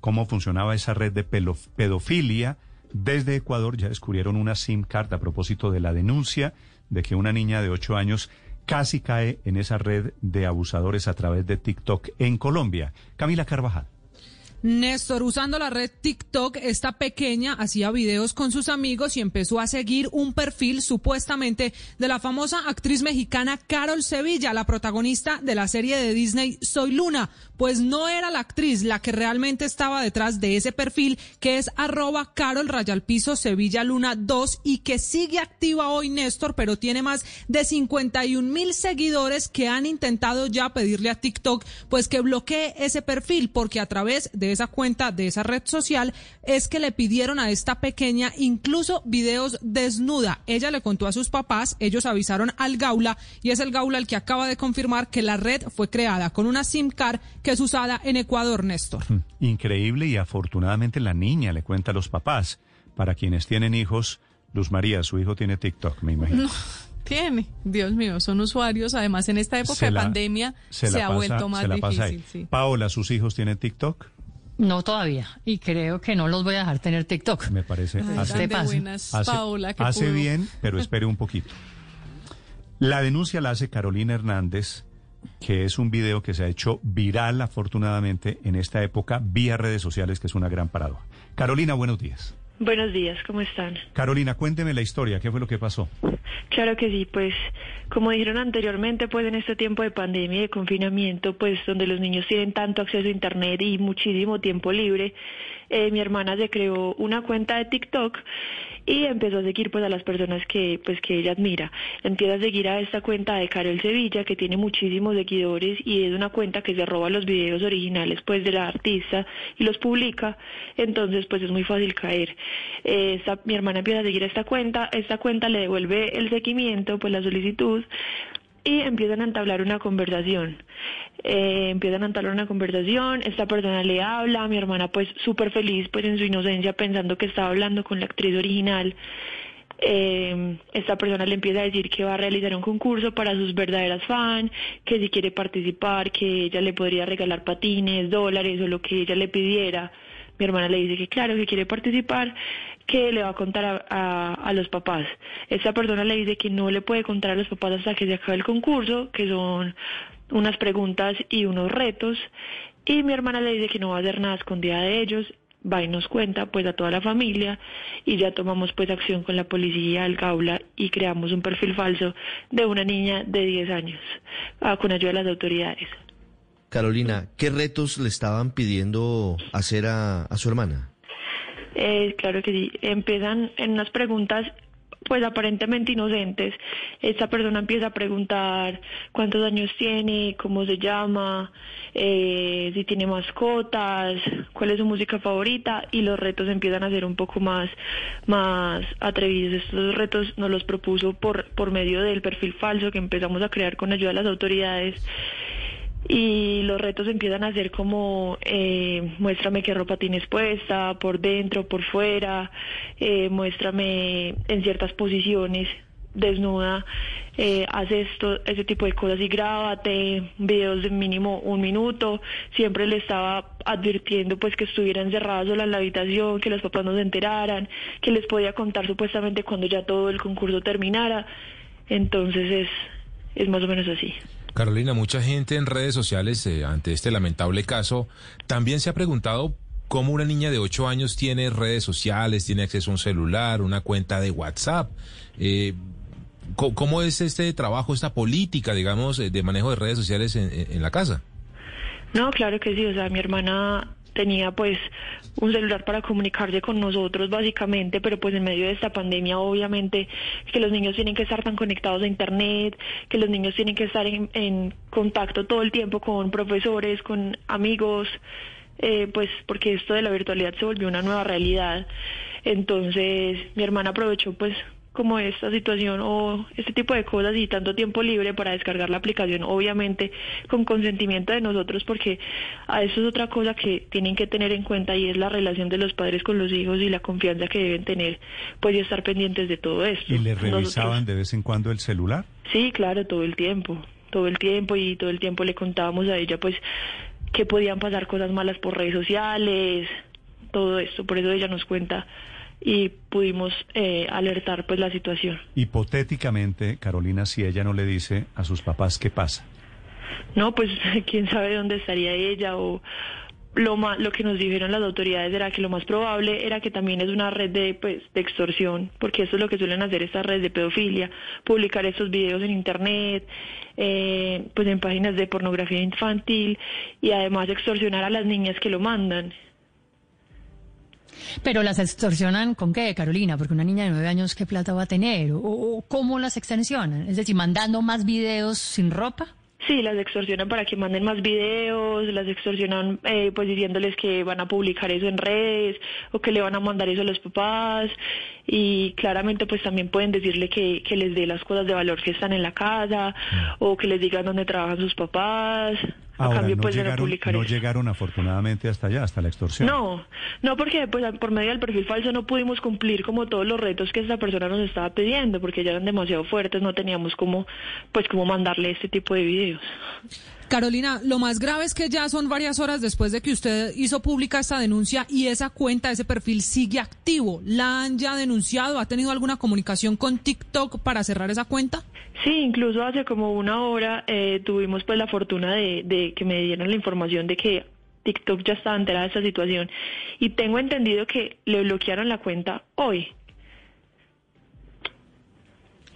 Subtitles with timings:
[0.00, 2.58] cómo funcionaba esa red de pedofilia.
[2.92, 6.54] Desde Ecuador ya descubrieron una SIM card a propósito de la denuncia
[6.90, 8.30] de que una niña de 8 años
[8.64, 12.92] casi cae en esa red de abusadores a través de TikTok en Colombia.
[13.16, 13.86] Camila Carvajal.
[14.62, 19.68] Néstor, usando la red TikTok, esta pequeña hacía videos con sus amigos y empezó a
[19.68, 25.68] seguir un perfil supuestamente de la famosa actriz mexicana Carol Sevilla, la protagonista de la
[25.68, 27.30] serie de Disney Soy Luna.
[27.56, 31.70] Pues no era la actriz la que realmente estaba detrás de ese perfil, que es
[31.76, 37.24] arroba Carol Rayalpiso Sevilla Luna 2 y que sigue activa hoy Néstor, pero tiene más
[37.46, 43.02] de 51 mil seguidores que han intentado ya pedirle a TikTok pues que bloquee ese
[43.02, 47.38] perfil porque a través de esa cuenta, de esa red social, es que le pidieron
[47.38, 50.40] a esta pequeña incluso videos desnuda.
[50.46, 54.06] Ella le contó a sus papás, ellos avisaron al Gaula y es el Gaula el
[54.06, 57.60] que acaba de confirmar que la red fue creada con una SIM card que es
[57.60, 59.04] usada en Ecuador, Néstor.
[59.08, 62.58] Hmm, increíble y afortunadamente la niña le cuenta a los papás.
[62.96, 64.20] Para quienes tienen hijos,
[64.52, 66.48] Luz María, su hijo tiene TikTok, me imagino.
[67.04, 67.46] tiene.
[67.64, 68.94] Dios mío, son usuarios.
[68.94, 72.46] Además, en esta época de pandemia se, ha vuelto más difícil.
[72.48, 74.06] Paola, ¿sus hijos tienen TikTok?
[74.58, 77.50] No todavía, y creo que no los voy a dejar tener TikTok.
[77.50, 78.00] Me parece.
[78.00, 78.48] hace,
[79.78, 81.54] hace bien, pero espere un poquito.
[82.80, 84.84] La denuncia la hace Carolina Hernández,
[85.40, 89.80] que es un video que se ha hecho viral, afortunadamente, en esta época, vía redes
[89.80, 91.04] sociales, que es una gran paradoja.
[91.36, 92.34] Carolina, buenos días.
[92.60, 93.74] Buenos días, ¿cómo están?
[93.92, 95.88] Carolina, cuénteme la historia, ¿qué fue lo que pasó?
[96.50, 97.34] Claro que sí, pues
[97.88, 102.00] como dijeron anteriormente, pues en este tiempo de pandemia y de confinamiento, pues donde los
[102.00, 105.14] niños tienen tanto acceso a Internet y muchísimo tiempo libre,
[105.70, 108.18] eh, mi hermana se creó una cuenta de TikTok
[108.86, 111.70] y empezó a seguir pues a las personas que pues que ella admira.
[112.02, 116.14] Empieza a seguir a esta cuenta de Carol Sevilla que tiene muchísimos seguidores y es
[116.14, 119.26] una cuenta que se roba los videos originales pues de la artista
[119.58, 120.38] y los publica,
[120.76, 122.34] entonces pues es muy fácil caer.
[122.84, 127.12] Eh, mi hermana empieza a seguir esta cuenta, esta cuenta le devuelve el seguimiento, pues
[127.12, 127.84] la solicitud
[128.64, 130.62] y empiezan a entablar una conversación.
[131.24, 135.88] Eh, empiezan a entablar una conversación, esta persona le habla, mi hermana pues súper feliz
[135.88, 138.94] pues en su inocencia pensando que estaba hablando con la actriz original.
[139.80, 143.54] Eh, esta persona le empieza a decir que va a realizar un concurso para sus
[143.54, 144.50] verdaderas fans,
[144.84, 149.14] que si quiere participar, que ella le podría regalar patines, dólares o lo que ella
[149.14, 149.92] le pidiera.
[150.38, 152.34] Mi hermana le dice que claro, que quiere participar,
[152.88, 155.06] que le va a contar a, a, los papás.
[155.48, 158.14] Esta persona le dice que no le puede contar a los papás hasta que se
[158.14, 159.76] acabe el concurso, que son
[160.30, 162.18] unas preguntas y unos retos.
[162.86, 165.26] Y mi hermana le dice que no va a hacer nada escondida de ellos,
[165.70, 167.58] va y nos cuenta pues a toda la familia
[168.06, 172.14] y ya tomamos pues acción con la policía, el Gaula y creamos un perfil falso
[172.50, 174.00] de una niña de 10 años
[174.62, 175.88] ah, con ayuda de las autoridades.
[176.70, 180.90] Carolina, ¿qué retos le estaban pidiendo hacer a, su hermana?
[181.80, 182.72] Eh, claro que sí.
[182.82, 184.44] Empiezan en unas preguntas
[185.06, 186.52] pues aparentemente inocentes.
[187.00, 188.80] Esta persona empieza a preguntar
[189.12, 191.52] cuántos años tiene, cómo se llama,
[191.94, 194.20] eh, si tiene mascotas,
[194.52, 197.70] cuál es su música favorita y los retos empiezan a ser un poco más,
[198.26, 199.62] más atrevidos.
[199.62, 203.76] Estos retos nos los propuso por, por medio del perfil falso que empezamos a crear
[203.76, 205.00] con ayuda de las autoridades
[206.06, 211.66] y los retos empiezan a ser como eh, muéstrame qué ropa tienes puesta, por dentro,
[211.66, 212.50] por fuera,
[212.98, 215.68] eh, muéstrame en ciertas posiciones
[216.14, 216.84] desnuda,
[217.36, 222.20] eh, haz esto, ese tipo de cosas y grábate, videos de mínimo un minuto,
[222.56, 226.84] siempre le estaba advirtiendo pues que estuviera encerrada sola en la habitación, que los papás
[226.84, 227.68] no se enteraran,
[228.00, 231.26] que les podía contar supuestamente cuando ya todo el concurso terminara,
[231.88, 232.68] entonces es,
[233.38, 234.12] es más o menos así.
[234.52, 238.08] Carolina, mucha gente en redes sociales eh, ante este lamentable caso
[238.46, 239.54] también se ha preguntado
[239.86, 243.80] cómo una niña de 8 años tiene redes sociales, tiene acceso a un celular, una
[243.80, 244.90] cuenta de WhatsApp.
[245.38, 245.74] Eh,
[246.56, 250.82] ¿Cómo es este trabajo, esta política, digamos, eh, de manejo de redes sociales en, en
[250.82, 251.22] la casa?
[252.14, 252.84] No, claro que sí.
[252.86, 254.76] O sea, mi hermana tenía pues
[255.40, 260.08] un celular para comunicarse con nosotros básicamente, pero pues en medio de esta pandemia obviamente
[260.52, 262.76] que los niños tienen que estar tan conectados a internet,
[263.08, 267.36] que los niños tienen que estar en, en contacto todo el tiempo con profesores, con
[267.46, 268.08] amigos,
[268.78, 271.86] eh, pues porque esto de la virtualidad se volvió una nueva realidad.
[272.42, 274.56] Entonces mi hermana aprovechó pues
[274.98, 278.96] como esta situación o este tipo de cosas y tanto tiempo libre para descargar la
[278.96, 280.10] aplicación, obviamente
[280.48, 282.18] con consentimiento de nosotros, porque
[282.66, 285.68] a eso es otra cosa que tienen que tener en cuenta y es la relación
[285.68, 288.18] de los padres con los hijos y la confianza que deben tener,
[288.58, 290.12] pues y estar pendientes de todo esto.
[290.12, 292.24] ¿Y le revisaban Nosotros- de vez en cuando el celular?
[292.50, 293.78] Sí, claro, todo el tiempo,
[294.10, 296.56] todo el tiempo y todo el tiempo le contábamos a ella pues
[297.32, 299.88] que podían pasar cosas malas por redes sociales,
[300.50, 302.04] todo esto, por eso ella nos cuenta
[302.60, 305.38] y pudimos eh, alertar pues la situación.
[305.54, 309.44] Hipotéticamente, Carolina, si ella no le dice a sus papás qué pasa.
[310.34, 310.70] No, pues
[311.06, 312.82] quién sabe dónde estaría ella o
[313.54, 316.70] lo más, lo que nos dijeron las autoridades era que lo más probable era que
[316.70, 320.02] también es una red de pues de extorsión, porque eso es lo que suelen hacer
[320.02, 321.10] estas redes de pedofilia,
[321.44, 323.26] publicar estos videos en internet,
[323.76, 326.58] eh, pues en páginas de pornografía infantil
[327.00, 329.32] y además extorsionar a las niñas que lo mandan.
[331.42, 333.36] Pero las extorsionan con qué, Carolina?
[333.36, 335.32] Porque una niña de nueve años, ¿qué plata va a tener?
[335.32, 337.08] ¿O, cómo las extorsionan?
[337.08, 339.28] Es decir, mandando más videos sin ropa.
[339.66, 344.40] Sí, las extorsionan para que manden más videos, las extorsionan eh, pues diciéndoles que van
[344.40, 345.76] a publicar eso en redes
[346.12, 347.90] o que le van a mandar eso a los papás
[348.50, 352.12] y claramente pues también pueden decirle que, que les dé las cosas de valor que
[352.12, 353.14] están en la casa
[353.58, 355.76] o que les digan dónde trabajan sus papás.
[356.16, 357.54] A cambio no, pues de no llegaron, publicar no eso.
[357.54, 359.68] llegaron afortunadamente hasta allá, hasta la extorsión.
[359.68, 360.02] No,
[360.42, 363.92] no porque pues por medio del perfil falso no pudimos cumplir como todos los retos
[363.92, 367.46] que esta persona nos estaba pidiendo porque ya eran demasiado fuertes, no teníamos como
[367.92, 369.60] pues como mandarle este tipo de videos.
[370.48, 374.00] Carolina, lo más grave es que ya son varias horas después de que usted hizo
[374.00, 377.40] pública esta denuncia y esa cuenta, ese perfil sigue activo.
[377.44, 378.78] ¿La han ya denunciado?
[378.78, 381.84] ¿Ha tenido alguna comunicación con TikTok para cerrar esa cuenta?
[382.24, 386.42] Sí, incluso hace como una hora eh, tuvimos pues la fortuna de, de que me
[386.42, 387.66] dieron la información de que
[388.02, 389.70] TikTok ya estaba enterada de esta situación
[390.18, 393.08] y tengo entendido que le bloquearon la cuenta hoy.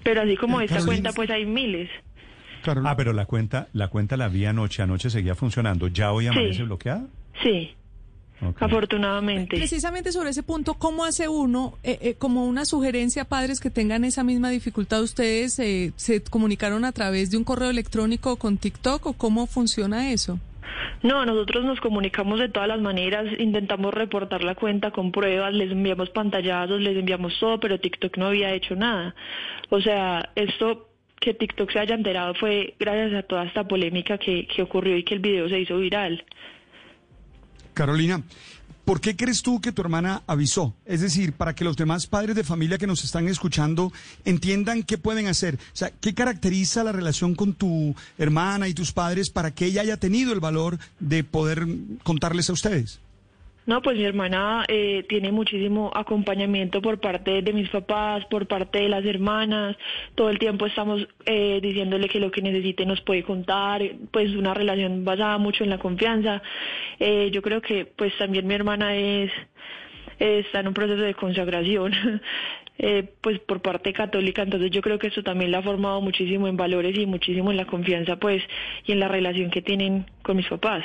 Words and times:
Pero 0.05 0.23
así 0.23 0.37
como 0.37 0.61
esta 0.61 0.85
cuenta 0.85 1.13
pues 1.13 1.31
hay 1.31 1.47
miles. 1.47 1.89
Ah, 2.85 2.95
pero 2.97 3.13
la 3.13 3.27
cuenta, 3.27 3.69
la 3.73 3.89
cuenta 3.89 4.17
la 4.17 4.29
vi 4.29 4.45
anoche, 4.47 4.83
anoche 4.83 5.11
seguía 5.11 5.35
funcionando. 5.35 5.89
¿Ya 5.89 6.13
hoy 6.13 6.27
amanece 6.29 6.59
Sí. 6.59 6.63
bloqueada? 6.63 7.07
Sí, 7.43 7.71
afortunadamente. 8.59 9.57
Precisamente 9.57 10.13
sobre 10.13 10.31
ese 10.31 10.43
punto, 10.43 10.75
¿cómo 10.75 11.05
hace 11.05 11.29
uno, 11.29 11.75
eh, 11.83 11.99
eh, 12.01 12.15
como 12.19 12.47
una 12.47 12.65
sugerencia 12.65 13.23
a 13.23 13.25
padres 13.25 13.61
que 13.61 13.71
tengan 13.71 14.05
esa 14.05 14.25
misma 14.25 14.51
dificultad? 14.51 15.03
¿Ustedes 15.03 15.59
eh, 15.59 15.93
se 15.97 16.23
comunicaron 16.23 16.85
a 16.85 16.93
través 16.93 17.31
de 17.31 17.37
un 17.37 17.45
correo 17.45 17.71
electrónico 17.71 18.37
con 18.37 18.57
TikTok 18.59 19.07
o 19.07 19.13
cómo 19.15 19.47
funciona 19.47 20.11
eso? 20.13 20.39
No, 21.03 21.27
nosotros 21.27 21.65
nos 21.65 21.81
comunicamos 21.81 22.39
de 22.39 22.49
todas 22.49 22.69
las 22.69 22.81
maneras, 22.81 23.27
intentamos 23.39 23.93
reportar 23.93 24.45
la 24.45 24.55
cuenta 24.55 24.93
con 24.93 25.11
pruebas, 25.11 25.53
les 25.53 25.71
enviamos 25.73 26.11
pantallazos, 26.11 26.81
les 26.81 26.97
enviamos 26.97 27.35
todo, 27.41 27.59
pero 27.59 27.79
TikTok 27.81 28.17
no 28.19 28.27
había 28.27 28.53
hecho 28.53 28.77
nada. 28.77 29.15
O 29.71 29.81
sea, 29.81 30.31
esto 30.37 30.89
que 31.23 31.35
TikTok 31.35 31.73
se 31.73 31.79
haya 31.79 31.95
enterado 31.95 32.35
fue 32.35 32.75
gracias 32.79 33.15
a 33.15 33.23
toda 33.23 33.45
esta 33.45 33.65
polémica 33.65 34.19
que, 34.19 34.47
que 34.47 34.63
ocurrió 34.63 34.97
y 34.97 35.05
que 35.05 35.15
el 35.15 35.21
video 35.21 35.49
se 35.49 35.61
hizo 35.61 35.79
viral. 35.79 36.25
Carolina, 37.75 38.23
¿por 38.85 39.01
qué 39.01 39.17
crees 39.17 39.43
tú 39.43 39.61
que 39.61 39.71
tu 39.71 39.83
hermana 39.83 40.23
avisó? 40.27 40.75
Es 40.85 41.01
decir, 41.01 41.33
para 41.33 41.55
que 41.55 41.65
los 41.65 41.77
demás 41.77 42.07
padres 42.09 42.35
de 42.35 42.45
familia 42.45 42.77
que 42.77 42.89
nos 42.89 43.05
están 43.05 43.29
escuchando 43.29 43.93
entiendan 44.25 44.83
qué 44.83 44.99
pueden 44.99 45.29
hacer. 45.29 45.55
O 45.55 45.77
sea, 45.77 45.91
¿qué 46.01 46.13
caracteriza 46.13 46.83
la 46.83 46.93
relación 46.93 47.35
con 47.37 47.55
tu 47.55 47.95
hermana 48.19 48.67
y 48.69 48.75
tus 48.75 48.93
padres 48.93 49.31
para 49.31 49.53
que 49.53 49.67
ella 49.67 49.83
haya 49.83 49.97
tenido 49.97 50.33
el 50.33 50.41
valor 50.41 50.79
de 50.99 51.23
poder 51.23 51.67
contarles 52.03 52.51
a 52.51 52.53
ustedes? 52.53 53.01
No, 53.65 53.81
pues 53.81 53.97
mi 53.97 54.05
hermana 54.05 54.65
eh, 54.67 55.05
tiene 55.09 55.31
muchísimo 55.31 55.93
acompañamiento 55.95 56.83
por 56.83 56.99
parte 56.99 57.43
de 57.43 57.53
mis 57.53 57.69
papás, 57.71 58.25
por 58.27 58.47
parte 58.47 58.81
de 58.81 58.89
las 58.89 59.05
hermanas. 59.05 59.77
Todo 60.17 60.31
el 60.31 60.39
tiempo 60.39 60.67
estamos 60.67 61.07
eh, 61.27 61.61
diciéndole 61.63 62.09
que 62.09 62.19
lo 62.19 62.31
que 62.31 62.43
necesite 62.43 62.85
nos 62.85 63.01
puede 63.03 63.23
contar. 63.23 63.83
Pues 64.11 64.35
una 64.35 64.53
relación 64.53 65.05
basada 65.05 65.39
mucho 65.39 65.63
en 65.63 65.71
la 65.71 65.79
confianza. 65.79 66.43
Eh, 66.99 67.31
yo 67.33 67.41
creo 67.41 67.61
que 67.63 67.87
pues 67.87 68.17
también 68.19 68.47
mi 68.47 68.55
hermana 68.55 68.97
es 68.97 69.31
está 70.19 70.61
en 70.61 70.69
un 70.69 70.75
proceso 70.75 71.03
de 71.03 71.15
consagración. 71.15 71.93
eh, 72.79 73.09
pues 73.21 73.39
por 73.41 73.63
parte 73.63 73.93
católica, 73.93 74.43
entonces 74.43 74.71
yo 74.71 74.83
creo 74.83 74.99
que 74.99 75.09
eso 75.09 75.23
también 75.23 75.53
la 75.53 75.59
ha 75.59 75.63
formado 75.63 76.01
muchísimo 76.01 76.49
en 76.49 76.57
valores 76.57 76.97
y 76.99 77.07
muchísimo 77.07 77.51
en 77.51 77.57
la 77.57 77.67
confianza, 77.67 78.17
pues, 78.17 78.43
y 78.87 78.93
en 78.93 79.01
la 79.01 79.09
relación 79.09 79.51
que 79.51 79.63
tienen 79.63 80.07
con 80.23 80.37
mis 80.37 80.49
papás. 80.49 80.85